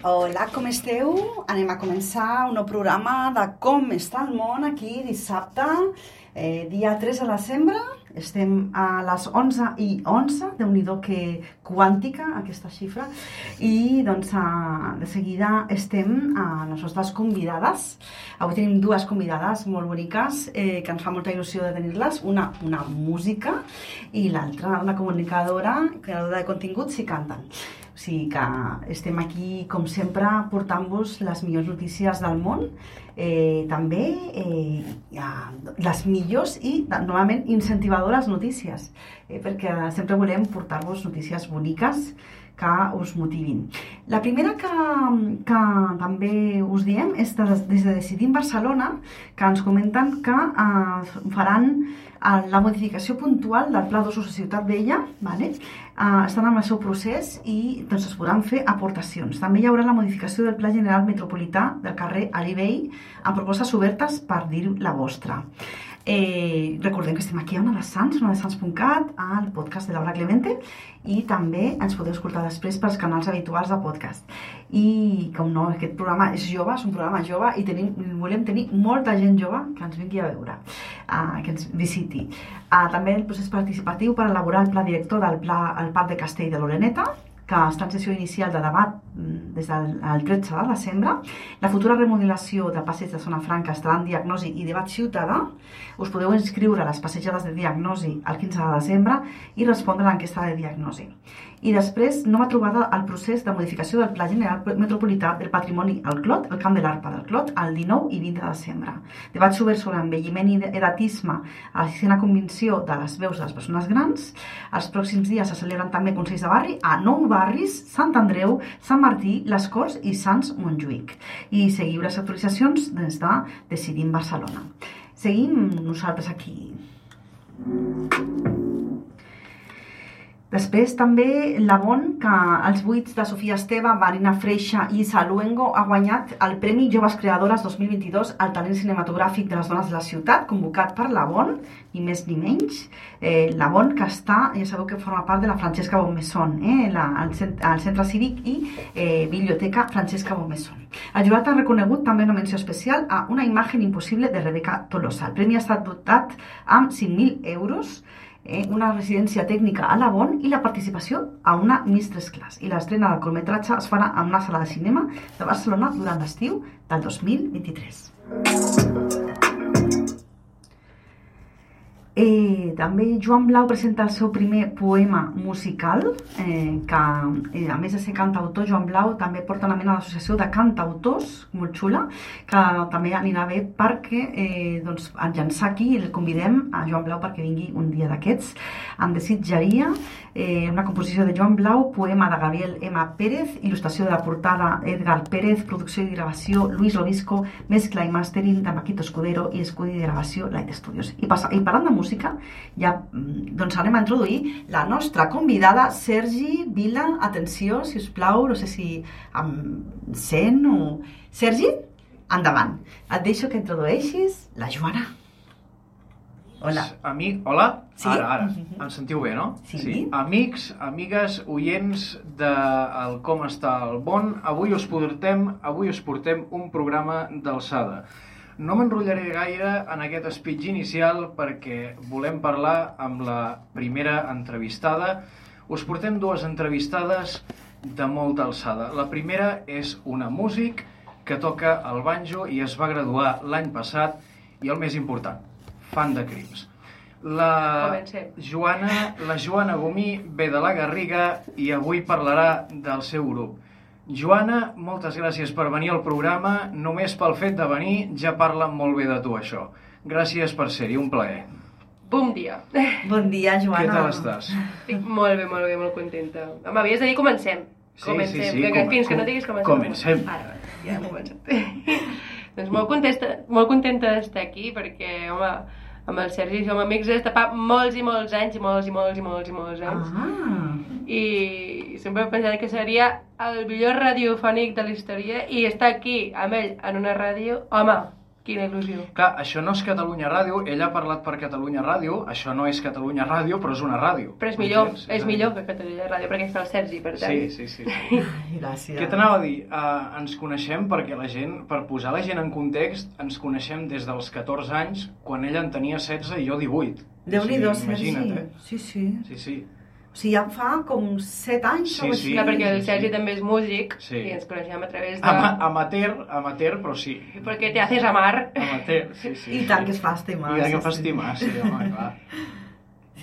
[0.00, 1.08] Hola, com esteu?
[1.50, 5.64] Anem a començar un nou programa de Com està el món aquí dissabte,
[6.38, 7.80] eh, dia 3 de desembre.
[8.14, 13.08] Estem a les 11 i 11, déu nhi que quàntica aquesta xifra.
[13.58, 17.98] I doncs a, de seguida estem a les nostres convidades.
[18.38, 22.22] Avui tenim dues convidades molt boniques eh, que ens fa molta il·lusió de tenir-les.
[22.22, 23.64] Una, una música
[24.12, 27.42] i l'altra una comunicadora, creadora de continguts i canten.
[27.98, 28.42] O sigui que
[28.94, 32.68] estem aquí, com sempre, portant-vos les millors notícies del món,
[33.18, 34.04] eh, també
[34.38, 34.84] eh,
[35.82, 38.92] les millors i, normalment, incentivadores notícies,
[39.26, 42.12] eh, perquè sempre volem portar-vos notícies boniques
[42.58, 43.68] que us motivin.
[44.08, 44.72] La primera que,
[45.46, 45.62] que
[46.00, 48.92] també us diem és des de Decidim Barcelona,
[49.36, 51.72] que ens comenten que eh, faran
[52.18, 55.52] la modificació puntual del Pla d'Ús de Ciutat Vella, vale?
[55.98, 59.38] uh, estan en el seu procés i doncs, es podran fer aportacions.
[59.42, 62.88] També hi haurà la modificació del Pla General Metropolità del carrer Alibey
[63.22, 65.42] amb propostes obertes per dir la vostra.
[66.10, 70.54] Eh, recordem que estem aquí a Ona de Sants, onadesans.cat, al podcast de Laura Clemente
[71.04, 74.24] i també ens podeu escoltar després pels canals habituals de podcast.
[74.72, 74.86] I,
[75.36, 77.92] com no, aquest programa és jove, és un programa jove i tenim,
[78.22, 80.56] volem tenir molta gent jove que ens vingui a veure,
[81.12, 82.24] uh, que ens visiti.
[82.70, 86.22] Uh, també el procés participatiu per elaborar el pla director del pla al Parc de
[86.24, 87.04] Castell de l'Oreneta,
[87.48, 91.16] que està en sessió inicial de debat des del 13 de desembre.
[91.60, 95.40] La futura remodelació del passeig de Zona Franca estarà en diagnosi i debat ciutadà.
[95.98, 99.20] Us podeu inscriure a les passejades de diagnosi el 15 de desembre
[99.56, 101.08] i respondre a l'enquesta de diagnosi
[101.60, 106.20] i després nova trobada al procés de modificació del Pla General Metropolità del Patrimoni al
[106.22, 108.94] Clot, el Camp de l'Arpa del Clot, el 19 i 20 de desembre.
[109.34, 111.40] Debat obert sobre envelliment i edatisme
[111.72, 114.28] a la sisena convenció de les veus de les persones grans.
[114.72, 119.02] Els pròxims dies se celebren també consells de barri a nou barris, Sant Andreu, Sant
[119.08, 121.14] Martí, Les Corts i Sants Montjuïc.
[121.56, 123.34] I seguiu les actualitzacions des de
[123.72, 124.66] Decidim Barcelona.
[125.16, 126.58] Seguim nosaltres aquí.
[130.48, 132.34] Després també la Bon, que
[132.70, 137.66] els buits de Sofia Esteve, Marina Freixa i Saluengo ha guanyat el Premi Joves Creadores
[137.66, 141.50] 2022 al talent cinematogràfic de les dones de la ciutat, convocat per la Bon,
[141.92, 142.78] ni més ni menys.
[143.20, 146.88] Eh, la Bon, que està, ja sabeu que forma part de la Francesca Bonmesson, eh,
[146.94, 148.54] la, el, el Centre Cívic i
[148.94, 150.86] eh, Biblioteca Francesca Bonmesson.
[151.12, 155.28] El jurat ha reconegut també una menció especial a Una imatge impossible de Rebeca Tolosa.
[155.28, 156.32] El premi ha estat dotat
[156.64, 158.00] amb 5.000 euros
[158.44, 162.62] eh, una residència tècnica a la Bon i la participació a una Mistress Class.
[162.62, 166.52] I l'estrena del curtmetratge es farà en una sala de cinema de Barcelona durant l'estiu
[166.88, 169.46] del 2023.
[172.18, 176.00] Eh, també Joan Blau presenta el seu primer poema musical,
[176.42, 177.02] eh, que
[177.60, 181.36] eh, a més de ser cantautor, Joan Blau també porta una mena d'associació de cantautors,
[181.52, 182.08] molt xula,
[182.50, 187.20] que també anirà bé perquè eh, doncs, en llançar aquí el convidem a Joan Blau
[187.22, 188.50] perquè vingui un dia d'aquests.
[188.98, 189.92] En desitjaria
[190.34, 193.06] eh, una composició de Joan Blau, poema de Gabriel M.
[193.16, 198.62] Pérez, il·lustració de la portada Edgar Pérez, producció i gravació Luis Robisco, mescla i mastering
[198.62, 201.14] de Maquito Escudero i estudi de gravació Light Studios.
[201.18, 202.36] I, passa, i parlant de música, música,
[202.80, 207.18] ja mm, doncs anem a introduir la nostra convidada, Sergi Vila.
[207.20, 209.04] Atenció, si us plau, no sé si
[209.36, 211.00] em sent o...
[211.30, 211.68] Sergi,
[212.32, 212.78] endavant.
[213.12, 215.06] Et deixo que introdueixis la Joana.
[216.60, 216.88] Hola.
[217.06, 217.84] Amic, hola?
[217.94, 218.08] Sí?
[218.10, 218.48] Ara, ara.
[218.80, 219.60] Em sentiu bé, no?
[219.68, 219.78] Sí.
[219.78, 220.00] sí.
[220.10, 222.08] Amics, amigues, oients
[222.38, 222.50] de
[223.04, 228.02] el Com està el Bon, avui us portem, avui us portem un programa d'alçada.
[228.58, 233.40] No m'enrotllaré gaire en aquest speech inicial perquè volem parlar amb la
[233.76, 235.10] primera entrevistada.
[235.70, 237.36] Us portem dues entrevistades
[237.84, 238.88] de molta alçada.
[238.98, 240.82] La primera és una músic
[241.28, 244.18] que toca el banjo i es va graduar l'any passat
[244.66, 245.38] i el més important,
[245.94, 246.66] fan de crims.
[247.22, 248.02] La
[248.50, 248.98] Joana,
[249.30, 253.54] la Joana Gomí ve de la Garriga i avui parlarà del seu grup.
[254.08, 256.70] Joana, moltes gràcies per venir al programa.
[256.72, 259.66] Només pel fet de venir ja parla molt bé de tu, això.
[260.08, 261.42] Gràcies per ser-hi, un plaer.
[262.08, 262.62] Bon dia.
[263.10, 263.82] Bon dia, Joana.
[263.84, 264.48] Què tal estàs?
[264.48, 266.46] Estic molt bé, molt bé, molt contenta.
[266.64, 267.66] M'havies de dir comencem.
[267.98, 268.40] Sí, comencem.
[268.40, 268.62] sí, sí.
[268.62, 269.68] Que, que, com, fins que no diguis comencem.
[269.68, 270.24] Comencem.
[270.32, 270.56] Ara,
[270.86, 271.52] ja hem començat.
[272.56, 275.52] doncs molt contenta, molt contenta d'estar aquí perquè, home,
[276.08, 278.94] amb el Sergi som amics des de fa molts i molts anys, i molts i
[278.94, 280.12] molts i molts i molts anys.
[280.16, 280.68] Ah.
[281.08, 281.22] I
[282.02, 283.08] sempre he pensat que seria
[283.48, 287.98] el millor radiofònic de la història i estar aquí amb ell en una ràdio, home,
[288.48, 289.02] Quina il·lusió.
[289.16, 292.80] Clar, això no és Catalunya Ràdio, ell ha parlat per Catalunya Ràdio, això no és
[292.80, 294.32] Catalunya Ràdio, però és una ràdio.
[294.40, 295.04] Però és millor, Entens?
[295.18, 297.28] és millor que Catalunya Ràdio, perquè està el Sergi, per tant.
[297.28, 297.84] Sí, sí, sí.
[297.84, 298.22] sí.
[298.62, 298.96] Gràcies.
[298.96, 299.54] Què t'anava a dir?
[299.68, 304.08] Uh, ens coneixem perquè la gent, per posar la gent en context, ens coneixem des
[304.08, 307.04] dels 14 anys, quan ell en tenia 16 i jo 18.
[307.28, 308.14] Déu-n'hi-do, O sigui, Sergi.
[308.14, 308.64] Imagina't, eh?
[308.64, 309.10] Sí, sí.
[309.28, 309.58] Sí, sí.
[310.18, 312.10] O sigui, ja fa com 7 anys Sí, o sí.
[312.10, 312.32] així.
[312.34, 313.12] Clar, perquè el sí, Sergi sí.
[313.12, 314.16] també és músic Sí.
[314.18, 315.28] i ens coneixem a través de...
[315.30, 317.14] Ama amateur, amateur, però sí.
[317.46, 318.50] Perquè te haces amar.
[318.56, 319.60] Amateur, sí, sí.
[319.60, 320.56] I tant que es fa estimar.
[320.58, 320.98] I tant que sí, em fa sí.
[320.98, 322.14] estimar, sí, home, clar.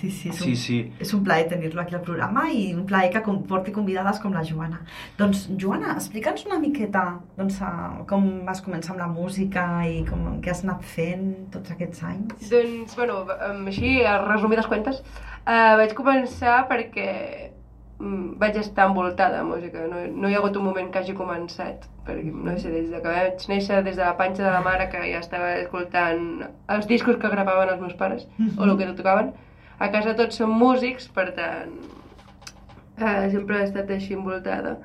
[0.00, 0.78] Sí, sí, és un, Sí, sí.
[1.00, 4.32] és un plaer tenir-lo aquí al programa i un plaer que com- porti convidades com
[4.34, 4.82] la Joana.
[5.16, 7.04] Doncs, Joana, explica'ns una miqueta
[7.38, 7.60] doncs,
[8.06, 12.50] com vas començar amb la música i com, què has anat fent tots aquests anys.
[12.50, 13.22] Doncs, bueno,
[13.66, 15.00] així, a resumides cuentes,
[15.46, 17.08] uh, vaig començar perquè
[17.98, 19.86] mm, vaig estar envoltada de música.
[19.88, 21.88] No, no hi ha hagut un moment que hagi començat.
[22.06, 24.90] Perquè, no sé, des de que vaig néixer, des de la panxa de la mare,
[24.92, 28.28] que ja estava escoltant els discos que gravaven els meus pares,
[28.58, 29.32] o el que tocaven.
[29.78, 31.72] A casa tots són músics, per tant,
[32.98, 34.78] eh, sempre he estat així envoltada.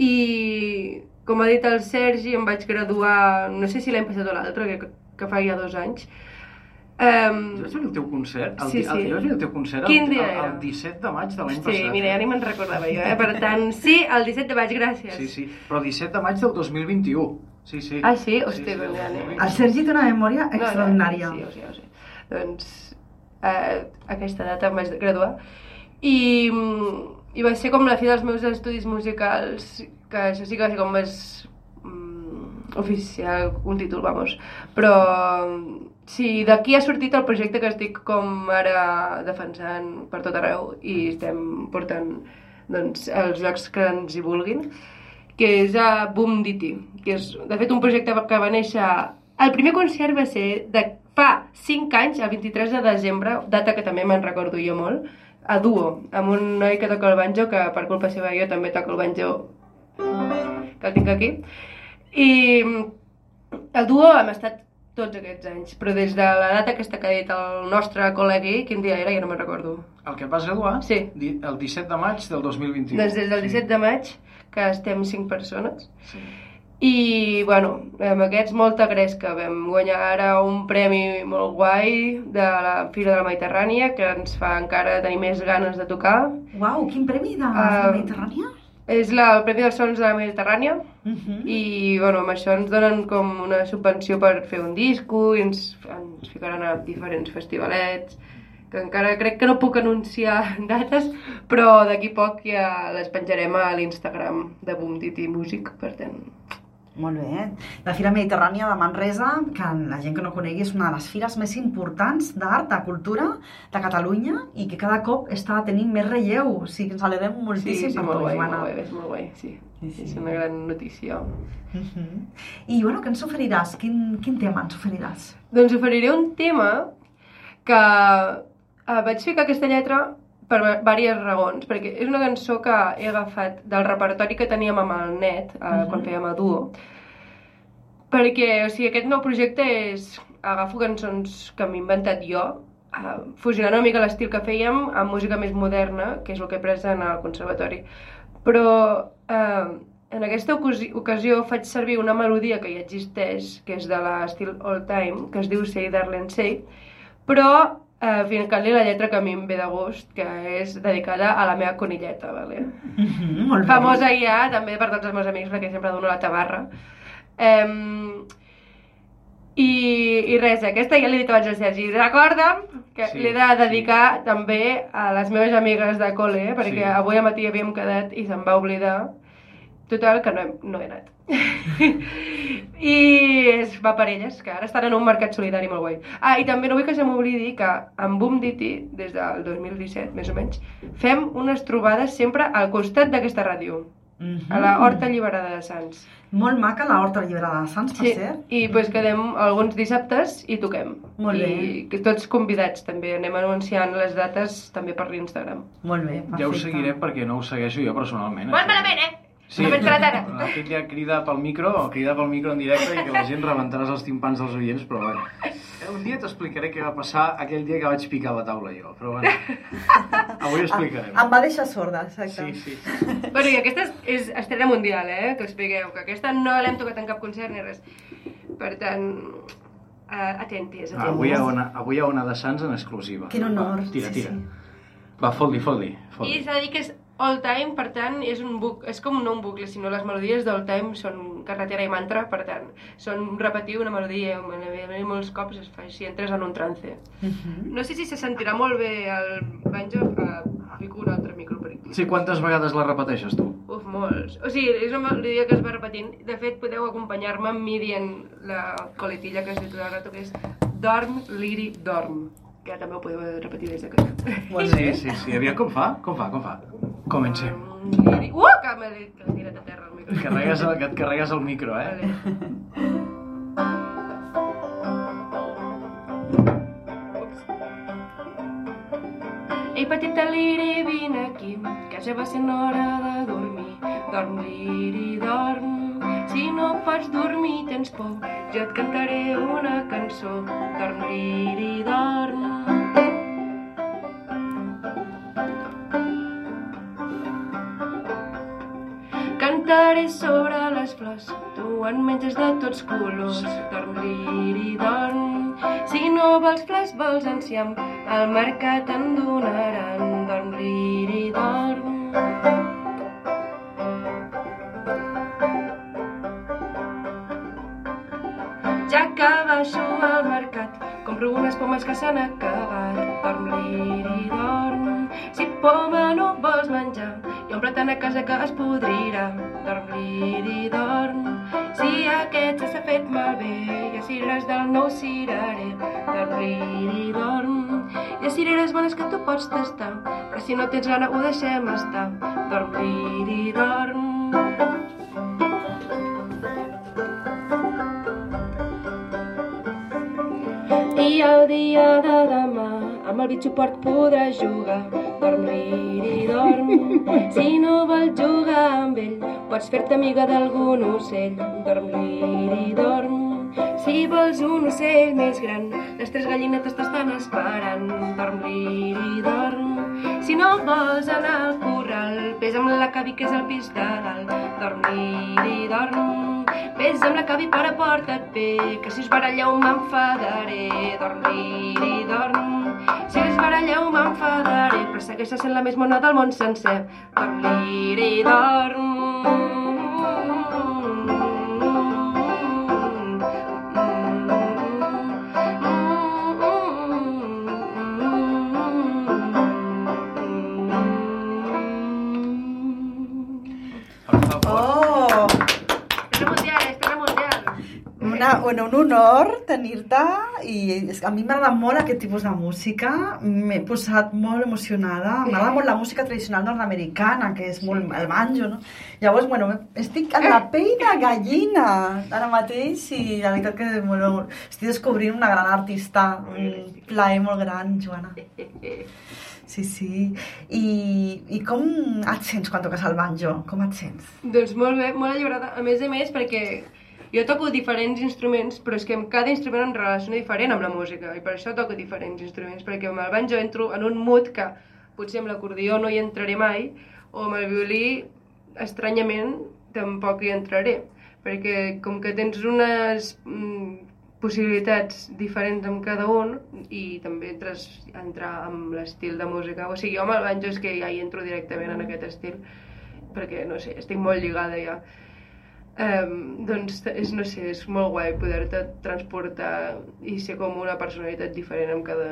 [0.00, 4.32] I, com ha dit el Sergi, em vaig graduar, no sé si l'any passat o
[4.36, 4.88] l'altre, que,
[5.20, 6.06] que fa ja dos anys.
[7.02, 8.88] Um, Jo vaig venir al teu concert, el, Sí, el, sí.
[8.88, 10.44] jo vaig venir al teu concert Quin el, dia el, era?
[10.52, 11.88] el 17 de maig de l'any sí, passat.
[11.92, 13.16] mira, ja ni me'n recordava jo, eh?
[13.18, 15.16] Per tant, sí, el 17 de maig, gràcies.
[15.16, 17.24] Sí, sí, però 17 de maig del 2021.
[17.64, 18.00] Sí, sí.
[18.04, 18.40] Ah, sí?
[18.44, 19.34] Hòstia, doncs ja anem.
[19.34, 19.42] 2021.
[19.46, 21.30] El Sergi té una memòria No, no, extraordinària.
[21.32, 21.82] Sí, ho sé, ho sé.
[22.30, 22.91] Doncs,
[23.42, 23.84] eh,
[24.14, 25.36] aquesta data em vaig graduar.
[26.02, 26.50] I,
[27.34, 30.70] I va ser com la fi dels meus estudis musicals, que això sí que va
[30.72, 31.14] ser com més
[31.82, 34.36] mm, oficial, un títol, vamos.
[34.76, 34.94] Però
[36.06, 41.12] sí, d'aquí ha sortit el projecte que estic com ara defensant per tot arreu i
[41.12, 42.16] estem portant
[42.72, 44.66] doncs, els llocs que ens hi vulguin
[45.38, 46.74] que és a Boom Diti,
[47.04, 48.88] que és, de fet, un projecte que va néixer...
[49.42, 50.84] El primer concert va ser de
[51.16, 55.06] fa 5 anys, el 23 de desembre, data que també me'n recordo jo molt,
[55.44, 58.70] a duo, amb un noi que toca el banjo, que per culpa seva jo també
[58.70, 59.30] toco el banjo,
[59.96, 61.30] que el tinc aquí.
[62.12, 62.28] I
[62.62, 64.60] el duo hem estat
[64.94, 68.66] tots aquests anys, però des de la data aquesta que ha dit el nostre col·legui,
[68.68, 69.78] quin dia era, ja no me'n recordo.
[70.06, 70.82] El que et vas graduar?
[70.84, 70.98] Sí.
[71.16, 73.00] El 17 de maig del 2021.
[73.00, 74.10] Doncs des del 17 de maig,
[74.52, 76.20] que estem 5 persones, Sí.
[76.82, 77.68] I, bueno,
[78.02, 79.36] amb aquests molta gresca.
[79.38, 81.92] Vam guanyar ara un premi molt guai
[82.34, 86.16] de la Fira de la Mediterrània, que ens fa encara tenir més ganes de tocar.
[86.58, 88.50] Uau, quin premi de la Mediterrània?
[88.90, 91.40] És la, el Premi dels Sons de la Mediterrània Uh -huh.
[91.44, 95.76] i, bueno, amb això ens donen com una subvenció per fer un disco i ens,
[95.90, 98.18] ens ficaran a diferents festivalets
[98.70, 101.10] que encara crec que no puc anunciar dates,
[101.48, 106.16] però d'aquí poc ja les penjarem a l'Instagram de Boom Titi Music, per tant,
[107.00, 107.46] Molt bé.
[107.86, 111.06] La Fira Mediterrània de Manresa, que la gent que no conegui, és una de les
[111.08, 113.30] fires més importants d'art, de cultura
[113.72, 116.52] de Catalunya i que cada cop està tenint més relleu.
[116.60, 118.58] O sigui, ens alegrem moltíssim sí, sí, per molt tu, guai, Joana.
[118.58, 119.54] molt guai, és molt guai, sí.
[119.80, 120.04] Sí, sí.
[120.10, 121.20] És una gran notícia.
[121.72, 122.20] Uh -huh.
[122.66, 123.76] I, bueno, què ens oferiràs?
[123.78, 125.34] Quin, quin tema ens oferiràs?
[125.50, 126.90] Doncs oferiré un tema
[127.64, 130.16] que eh, vaig ficar aquesta lletra
[130.52, 134.92] per diverses raons, perquè és una cançó que he agafat del repertori que teníem amb
[134.98, 135.88] el net, eh, Mhm.
[135.90, 136.72] quan fèiem a duo,
[138.12, 140.20] perquè, o sigui, aquest nou projecte és...
[140.42, 142.40] Agafo cançons que m'he inventat jo,
[142.98, 146.56] eh, fusionant una mica l'estil que fèiem amb música més moderna, que és el que
[146.56, 147.84] he pres en el conservatori.
[148.42, 149.68] Però eh,
[150.10, 154.56] en aquesta ocasió, ocasió faig servir una melodia que ja existeix, que és de l'estil
[154.64, 156.64] All Time, que es diu Say Darling Say,
[157.24, 160.26] però eh, fincant-li la lletra que a mi em ve de gust, que
[160.60, 162.66] és dedicada a la meva conilleta, vale?
[162.98, 163.66] Uh -huh, molt bé.
[163.72, 166.66] famosa ja, també per tots els meus amics, perquè sempre dono la tabarra.
[167.38, 168.26] Um,
[169.54, 169.70] i,
[170.32, 171.90] I res, aquesta ja l'he dit abans al Sergi.
[171.92, 172.62] Recorda'm
[172.96, 174.24] que Sí, sí, l'he de dedicar sí.
[174.24, 176.92] també a les meves amigues de col·le, eh, perquè Sí.
[177.00, 179.10] avui a matí havíem quedat i se'm va oblidar.
[179.88, 181.11] Total, que no he, no he anat.
[182.82, 182.94] I
[183.62, 185.96] es va per elles, que ara estan en un mercat solidari molt guai.
[186.20, 190.10] Ah, i també no vull que se m'oblidi que amb Boom Diti, des del 2017,
[190.18, 190.60] més o menys,
[190.98, 193.84] fem unes trobades sempre al costat d'aquesta ràdio,
[194.22, 194.54] Uh -huh.
[194.54, 196.06] a la Horta Alliberada de Sants.
[196.30, 198.36] Molt maca la Horta Alliberada de Sants, per Sí, cert.
[198.50, 200.94] i pues quedem alguns dissabtes i toquem.
[201.18, 201.48] Molt bé.
[201.48, 205.64] I que tots convidats també, anem anunciant les dates també per l'Instagram.
[205.82, 206.38] Molt bé, perfecte.
[206.38, 208.48] Ja ho seguiré perquè no ho segueixo jo personalment.
[208.48, 208.66] Molt això.
[208.68, 209.18] malament, eh?
[209.52, 213.42] Sí, la ja crida pel micro, crida pel micro en directe i que la gent
[213.44, 215.26] rebentaràs els timpans dels oients, però bueno.
[215.92, 219.16] Un dia t'explicaré què va passar aquell dia que vaig picar la taula jo, però
[219.18, 219.32] bueno.
[220.40, 221.10] Avui ho explicarem.
[221.12, 222.46] Em va deixar sorda, exacte.
[222.54, 222.78] Sí, sí.
[223.32, 225.34] Bueno, i aquesta és, és estrena mundial, eh?
[225.36, 227.82] Que us expliqueu, que aquesta no l'hem tocat en cap concert ni res.
[228.58, 229.10] Per tant,
[230.12, 231.08] Uh, atentes, Ah, atentes.
[231.08, 233.30] avui, hi ha una, avui hi ha una de Sants en exclusiva.
[233.32, 233.78] Quin honor.
[233.80, 234.34] Va, tira, sí, tira.
[234.34, 235.14] sí.
[235.22, 235.86] Va, fot-li, fot-li.
[235.88, 236.42] I fot-li.
[236.44, 236.90] s'ha de dir que és
[237.22, 240.44] all time, per tant, és un buc, és com no un bucle, sinó les melodies
[240.46, 244.40] d'all time són carretera i mantra, per tant, són repetir una melodia
[245.06, 246.96] molts cops es fa així, entres en un trance.
[247.20, 247.72] Mhm.
[247.74, 251.72] No sé si se sentirà molt bé el banjo, uh, fico un altre micro per
[251.72, 251.94] aquí.
[251.94, 253.48] Sí, quantes vegades la repeteixes tu?
[253.68, 254.38] Uf, molts.
[254.42, 256.12] O sigui, és una melodia que es va repetint.
[256.26, 258.10] De fet, podeu acompanyar-me amb mi dient
[258.48, 260.32] la coletilla que es diu tot el rato, que és
[260.80, 262.30] Dorm, Liri, Dorm.
[262.64, 264.12] Que també ho podeu repetir des de casa.
[264.76, 265.36] Sí, sí, sí.
[265.36, 265.96] Aviam com fa?
[266.02, 266.30] Com fa?
[266.30, 266.58] Com fa?
[267.08, 267.54] Comencem.
[268.32, 270.14] Uh, que m'he dit que l'he tirat a terra el micro.
[270.14, 271.88] Et carregues, el, que et carregues el micro, eh?
[271.90, 273.12] Vale.
[279.74, 281.56] Ei, petita Liri, vine aquí,
[281.90, 283.72] que ja va sent hora de dormir.
[284.12, 285.98] Dorm, Liri, dorm.
[286.30, 288.14] Si no pots dormir tens por,
[288.54, 290.42] jo et cantaré una cançó.
[290.78, 292.51] Dorm, Liri, dorm.
[300.02, 303.42] Cantaré sobre les flors, tu en menges de tots colors.
[303.70, 305.54] Dorm, liri, dorm.
[305.86, 307.76] Si no vols flors, vols enciam,
[308.08, 310.26] al mercat en donaran.
[310.26, 312.10] Dorm, liri, dorm.
[318.90, 322.98] Ja que baixo al mercat, compro unes pomes que s'han acabat.
[323.22, 325.06] Dorm, liri, dorm.
[325.32, 327.14] Si poma no vols menjar,
[327.52, 329.26] ha un plàtan a casa que es podrirà.
[329.66, 331.26] Dorm, liri, dorm.
[331.76, 335.72] Si aquest ja s'ha fet malbé, hi ha cireres del nou cirerer.
[336.06, 337.90] Dorm, liri, dorm.
[337.92, 341.68] Hi ha cireres bones que tu pots tastar, però si no tens gana ho deixem
[341.74, 342.08] estar.
[342.54, 344.08] Dorm, liri, dorm.
[351.02, 352.68] I el dia de demà
[353.12, 355.01] amb el bitxo porc podràs jugar.
[355.22, 356.70] Dorm, liri, dorm.
[357.30, 361.36] Si no vols jugar amb ell, pots fer-te amiga d'algun ocell.
[361.62, 363.20] Dorm, liri, dorm.
[363.84, 365.68] Si vols un ocell més gran,
[366.00, 367.86] les tres gallinetes t'estan esperant.
[368.18, 369.78] Dorm, liri, dorm.
[370.26, 373.86] Si no vols anar al corral, vés amb la cavi que és al pis de
[374.08, 374.34] dalt.
[374.58, 376.42] Dorm, liri, dorm.
[376.80, 380.66] Vés amb la cavi però porta't bé, que si us baralleu m'enfadaré.
[380.98, 382.61] Dorm, liri, dorm.
[383.12, 386.78] Si us baralleu m'enfadaré, però segueixes sent la més mona del món sencer.
[387.14, 389.61] Dorm, liri, dorm.
[408.52, 410.00] Bueno, un honor tenir-te
[410.44, 410.56] i
[411.00, 412.90] a mi m'agrada molt aquest tipus de música,
[413.22, 418.50] m'he posat molt emocionada, m'agrada molt la música tradicional nord-americana, que és molt el banjo,
[418.52, 418.58] no?
[419.00, 421.66] Llavors, bueno, estic en la pell de gallina
[422.10, 426.06] ara mateix i la veritat que bueno, estic descobrint una gran artista,
[426.36, 428.12] un plaer molt gran, Joana.
[429.52, 430.14] Sí, sí.
[430.48, 430.66] I,
[431.36, 431.66] I com
[432.08, 433.34] et sents quan toques el banjo?
[433.50, 434.06] Com et sents?
[434.24, 435.50] Doncs molt bé, molt alliberada.
[435.60, 436.40] A més a més, perquè
[437.12, 440.72] jo toco diferents instruments, però és que amb cada instrument em relaciono diferent amb la
[440.72, 444.32] música, i per això toco diferents instruments, perquè amb el banjo entro en un mood
[444.36, 444.48] que
[444.96, 446.70] potser amb l'acordió no hi entraré mai,
[447.12, 447.84] o amb el violí,
[448.64, 449.36] estranyament,
[449.76, 450.76] tampoc hi entraré,
[451.24, 453.92] perquè com que tens unes mm,
[454.22, 456.36] possibilitats diferents amb cada un
[456.70, 459.68] i també entres a entrar amb l'estil de música.
[459.68, 462.36] O sigui, jo amb el banjo és que ja hi entro directament en aquest estil
[463.16, 464.78] perquè, no sé, estic molt lligada ja.
[465.80, 471.32] Um, doncs, és, no sé, és molt guai poder-te transportar i ser com una personalitat
[471.32, 472.10] diferent amb cada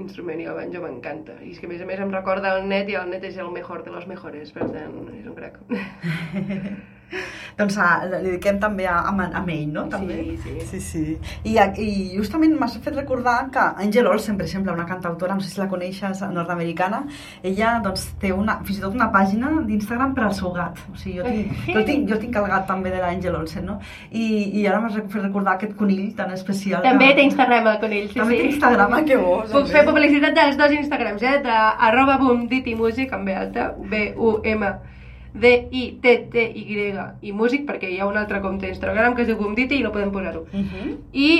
[0.00, 1.36] instrument i el banjo m'encanta.
[1.44, 3.36] I és que a més a més em recorda el net i el net és
[3.36, 5.60] el mejor de los mejores, per tant, és un crac.
[7.58, 9.86] doncs a, li dediquem també a, a, a ell, no?
[9.92, 10.18] També.
[10.18, 10.54] Sí, sí.
[10.70, 11.04] sí, sí.
[11.48, 15.52] I, I justament m'has fet recordar que Angel Olsen, per exemple, una cantautora, no sé
[15.52, 17.04] si la coneixes, nord-americana,
[17.42, 20.82] ella doncs, té una, fins i tot una pàgina d'Instagram per al seu gat.
[20.92, 23.78] O sigui, jo tinc, jo tinc, jo tinc el gat també de l'Angel Olsen, no?
[24.10, 24.26] I,
[24.60, 26.82] i ara m'has fet recordar aquest conill tan especial.
[26.86, 27.20] També que...
[27.20, 28.42] té Instagram el conill, sí, També sí.
[28.42, 29.38] té Instagram, ah, que bo.
[29.54, 31.38] Puc fer publicitat dels dos Instagrams, eh?
[31.46, 31.56] De
[31.88, 34.74] arroba boomditimusic, amb B alta, B-U-M
[35.40, 39.84] D-I-T-T-Y i músic, perquè hi ha un altre compte d'Instagram que es diu boomditi i
[39.84, 40.46] no podem posar-ho.
[40.52, 40.96] Uh -huh.
[41.12, 41.30] I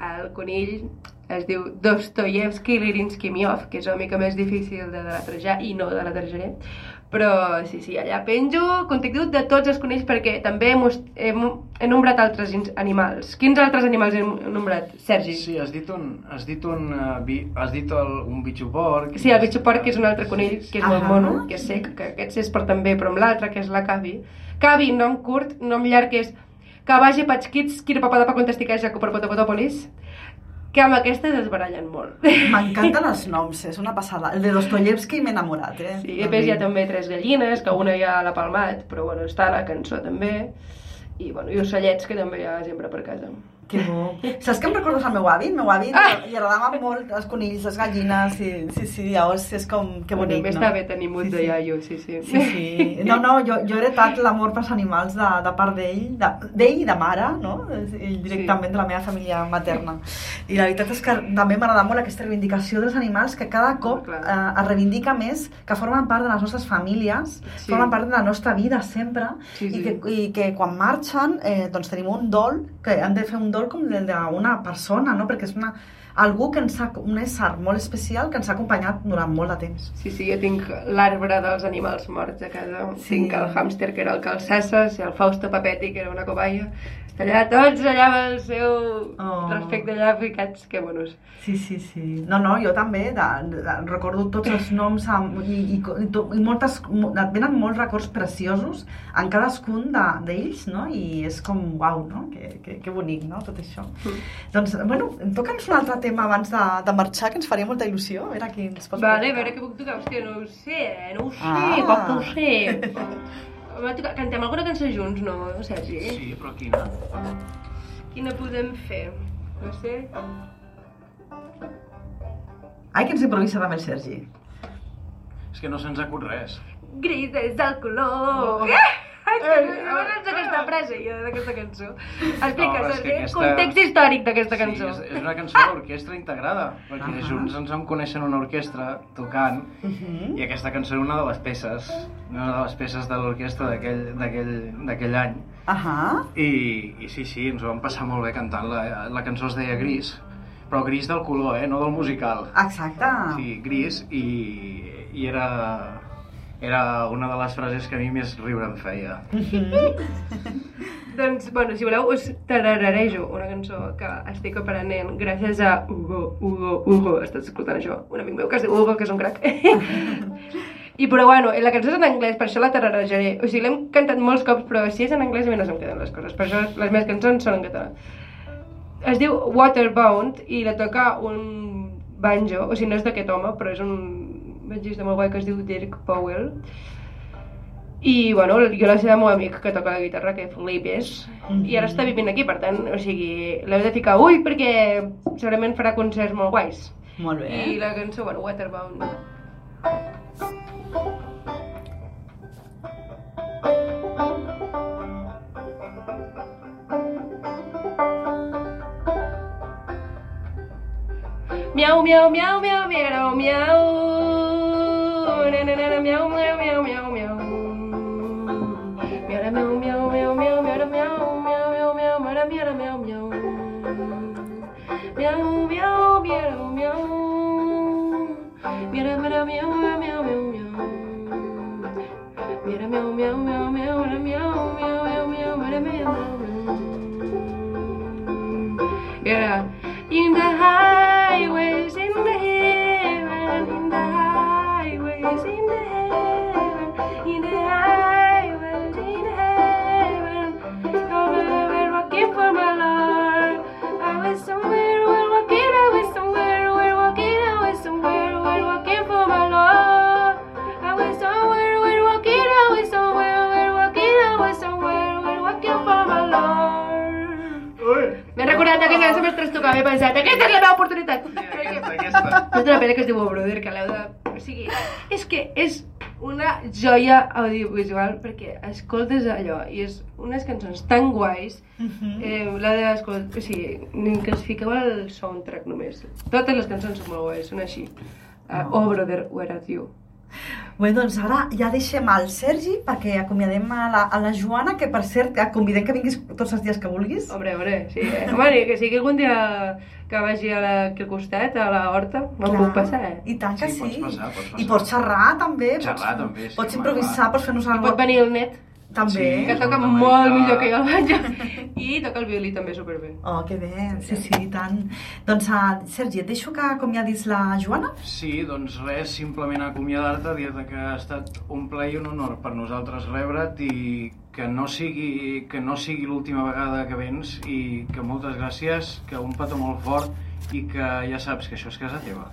[0.00, 0.88] el conill
[1.28, 5.88] es diu Dostoyevsky Lirinsky Miov, que és una mica més difícil de deletrejar i no
[5.90, 6.52] de deletrejaré.
[7.10, 8.60] Però sí, sí, allà penjo
[8.90, 11.30] contingut de tots els conills perquè també he, most- he,
[11.86, 13.36] nombrat altres animals.
[13.38, 15.36] Quins altres animals he nombrat, Sergi?
[15.38, 16.08] Sí, has dit un...
[16.34, 16.88] Has dit un...
[16.96, 19.14] Uh, vi, has dit el, un bitxo porc...
[19.22, 21.92] Sí, el bitxo porc és un altre conill, que és molt mono, que és sec,
[21.94, 24.18] que aquest es porten bé, però amb l'altre, que és la Cavi.
[24.58, 26.34] Cavi, nom curt, nom llarg, que és
[26.86, 29.86] Cavaje Pachkits, Kirpapadapa Contesticaja Coperpotopotòpolis,
[30.76, 32.22] que amb aquestes es barallen molt.
[32.52, 34.34] M'encanten els noms, és una passada.
[34.36, 35.96] El de Dostoyevsky m'he enamorat, eh?
[36.02, 39.24] Sí, i després hi ha també tres gallines, que una ja l'ha palmat, però bueno,
[39.30, 40.34] està a la cançó també.
[41.16, 43.32] I, bueno, i ocellets, que també hi ha sempre per casa.
[43.68, 44.14] Que bo.
[44.40, 45.46] Saps que em recordes el meu avi?
[45.48, 46.20] El meu avi Ah!
[46.26, 50.36] li agradaven molt els conills, les gallines, i, sí, sí, llavors és com, que bonic,
[50.36, 50.60] també no?
[50.60, 51.44] està bé tenir mut Sí, de sí.
[51.48, 52.20] iaio, sí, sí.
[52.22, 53.00] Sí, sí.
[53.04, 56.82] No, no, jo, jo he heretat l'amor pels animals de, de part d'ell, de- d'ell
[56.82, 57.56] i de mare, no?
[57.74, 59.96] Ell directament de la meva família materna.
[60.46, 64.06] I la veritat és que també m'agrada molt aquesta reivindicació dels animals que cada cop
[64.14, 67.70] eh, es reivindica més, que formen part de les nostres famílies, Sí.
[67.72, 69.26] formen part de la nostra vida sempre,
[69.58, 69.80] Sí, sí.
[69.80, 73.36] i, que, i que quan marxen eh, doncs tenim un dol, que hem de fer
[73.40, 75.26] un dol com el d'una persona, no?
[75.26, 75.72] perquè és una,
[76.16, 79.58] algú que ens ha, un ésser molt especial que ens ha acompanyat durant molt de
[79.66, 79.90] temps.
[80.02, 82.86] Sí, sí, jo tinc l'arbre dels animals morts a casa.
[82.96, 83.08] Sí.
[83.16, 86.70] Tinc el hàmster, que era el Calcesses, i el Fausto Papetti, que era una cobaia.
[87.16, 88.74] Allà, tots allà amb el seu
[89.18, 89.46] Oh.
[89.48, 91.14] respecte allà ficats, que bonos.
[91.46, 92.24] Sí, sí, sí.
[92.28, 96.26] No, no, jo també de, de, recordo tots els noms amb, i, i, i, to-
[96.34, 98.82] i moltes, mo- et venen molts records preciosos
[99.16, 100.88] en cadascun de- d'ells, no?
[100.92, 102.26] I és com, uau, no?
[102.34, 103.38] Que, que, que bonic, no?
[103.46, 103.86] Tot això.
[104.04, 104.18] Mm.
[104.52, 105.08] Doncs, bueno,
[105.38, 108.24] toca'ns un altre tema abans de, de marxar, que ens faria molta il·lusió.
[108.28, 109.98] A veure qui ens pots Vale, a veure què puc tocar.
[110.00, 111.12] Hòstia, no ho sé, eh?
[111.18, 111.76] no ho sé, Ah.
[111.90, 112.50] com que ho sé.
[113.84, 115.34] M'ha tocat- Cantem alguna cançó junts, no,
[115.66, 115.98] Sergi?
[116.08, 116.78] Sí, però quina?
[118.14, 119.10] Quina podem fer?
[119.60, 119.98] No sé.
[122.96, 124.16] Ai, que ens improvisa també el Sergi.
[125.52, 126.56] És que no se'ns acut res.
[127.04, 128.62] Gris és el color.
[128.62, 128.68] Oh.
[128.70, 128.94] És
[129.42, 131.88] que no saps aquesta frase, jo, d'aquesta cançó.
[132.22, 134.92] Explica, No, que aquesta- context històric d'aquesta cançó.
[134.94, 137.28] Sí, és, és una cançó d'orquestra integrada, perquè Ahà.
[137.28, 140.38] junts ens vam conèixer en una orquestra tocant, Uh -huh.
[140.38, 145.16] i aquesta cançó era una de les peces, una de les peces de l'orquestra d'aquell-
[145.16, 145.34] any.
[145.66, 146.24] Ahà.
[146.36, 148.68] I, I sí, sí, ens ho vam passar molt bé cantant.
[148.68, 150.20] La, la cançó es deia Gris,
[150.70, 151.66] però gris del color, eh?
[151.66, 152.46] no del musical.
[152.56, 153.04] Exacte.
[153.36, 156.00] Sí, gris, i, i era,
[156.60, 159.18] era una de les frases que a mi més riure em feia.
[161.16, 166.82] Doncs, bueno, si voleu, us tararerejo una cançó que estic aprenent gràcies a Hugo, Hugo,
[166.84, 168.02] Hugo, estàs escoltant això?
[168.12, 169.40] Un amic meu que es diu Hugo, que és un crac.
[170.98, 173.34] I però bueno, la cançó és en anglès, per això la tararejaré.
[173.40, 175.80] O sigui, l'hem cantat molts cops, però si és en anglès a mi no se'm
[175.80, 176.32] queden les coses.
[176.36, 177.90] Per això les meves cançons són en català.
[179.06, 181.42] Es diu Waterbound i la toca un
[182.20, 183.92] banjo, o sigui, no és d'aquest home, però és un
[184.68, 186.50] banjista molt guai que es diu Dirk Powell.
[188.06, 191.14] I, bueno, jo la sé del meu amic que toca la guitarra, que flipes,
[191.64, 194.74] i ara està vivint aquí, per tant, o sigui, l'heu de ficar ull perquè
[195.40, 196.90] segurament farà concerts molt guais.
[197.18, 197.64] Molt bé.
[197.72, 199.02] I la cançó, bueno, Waterbound.
[211.76, 214.35] Miau, miau, miau, miau, miau, miau.
[215.96, 217.36] Na, na, na, na, miau, miau, miau, miau, miau.
[219.28, 222.64] Miau, da, miau, miau, miau, miau, miau, da, miau, miau, miau, miau, miau, da, miau,
[222.68, 223.24] da, miau, miau.
[225.16, 225.40] Miau,
[225.72, 227.00] miau, miau, miau.
[228.92, 229.75] Miau, da, miau, da, miau, miau, miau, miau,
[268.78, 271.26] M'he que aquesta més trastocava, he pensat, aquesta és la meva oportunitat.
[271.26, 272.22] Aquesta, aquesta.
[272.60, 274.00] És una pena que es diu Oh Brother, que l'heu de...
[274.36, 274.66] O sigui,
[275.10, 275.84] és que és
[276.20, 282.22] una joia audiovisual perquè escoltes allò i és unes cançons tan guais Mhm.
[282.24, 286.04] eh, la d'escoltar, o sigui, ni que es fiqueu al soundtrack només.
[286.30, 287.88] Totes les cançons són molt guais, són així.
[288.48, 289.90] Uh, oh Brother, where are you?
[290.78, 294.88] Bé, doncs ara ja deixem el Sergi perquè acomiadem a la, a la Joana, que
[294.92, 297.30] per cert, et convidem que vinguis tots els dies que vulguis.
[297.32, 298.00] Hombre, hombre, sí.
[298.04, 298.26] Eh?
[298.32, 299.38] Home, que sigui algun dia
[300.10, 302.60] que vagi a la, aquí al costat, a la horta, me'n Clar.
[302.60, 303.14] puc passar, eh?
[303.24, 304.02] I tant que Sí, sí.
[304.02, 304.68] pots passar, pots I passar.
[304.74, 305.70] pots xerrar també.
[305.80, 308.52] Xerrar, pots, també, sí, Pots improvisar, pots fer-nos I alguna pot venir el net,
[308.96, 309.12] També.
[309.12, 309.46] Sí.
[309.46, 310.34] que toca molt americà.
[310.40, 311.72] millor que jo el vaig.
[311.76, 313.12] I toca el violí també superbé.
[313.22, 314.78] Oh, que bé, sí, sí, i tant.
[315.28, 317.92] Doncs, uh, Sergi, et deixo que acomiadis la Joana.
[318.02, 322.54] Sí, doncs res, simplement acomiadar-te, dir-te que ha estat un plaer i un honor per
[322.56, 328.02] nosaltres rebre't i que no sigui, que no sigui l'última vegada que vens i que
[328.04, 331.98] moltes gràcies, que un petó molt fort i que ja saps que això és casa
[332.04, 332.26] teva.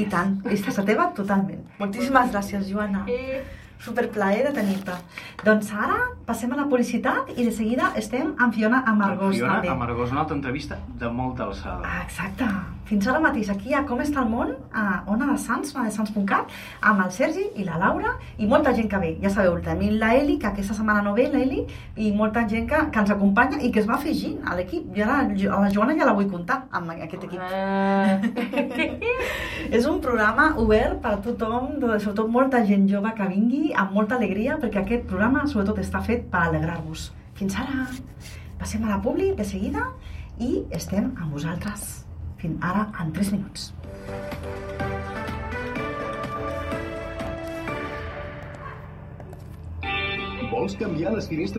[0.00, 1.60] I tant, és casa teva totalment.
[1.78, 3.04] Moltíssimes gràcies, Joana.
[3.12, 3.42] Eh,
[3.80, 4.96] Superplaer de tenir-te.
[5.44, 9.72] Doncs ara passem a la publicitat i de seguida estem amb Fiona Amargós Fiona també.
[9.72, 11.80] Amargós, una altra entrevista de molta alçada.
[11.88, 12.48] Ah, exacte.
[12.90, 15.92] Fins ara mateix aquí a Com està el món, a Ona de Sants, ona de
[15.94, 16.48] Sants.cat,
[16.90, 19.10] amb el Sergi i la Laura i molta gent que ve.
[19.22, 21.60] Ja sabeu, tenim la Eli, que aquesta setmana no ve, la Eli,
[22.02, 24.90] i molta gent que, que ens acompanya i que es va afegint a l'equip.
[24.96, 27.38] Jo ara, a la Joana ja la vull comptar amb aquest equip.
[27.46, 28.18] ah,
[29.78, 34.18] És un programa obert per a tothom, sobretot molta gent jove que vingui, amb molta
[34.18, 37.12] alegria, perquè aquest programa sobretot està fet per alegrar-vos.
[37.38, 37.86] Fins ara!
[38.58, 39.92] Passem a la publi de seguida
[40.42, 42.09] i estem amb vosaltres.
[42.40, 43.66] Fins ara en 3 minuts.
[50.50, 51.48] Vols canviar les finestres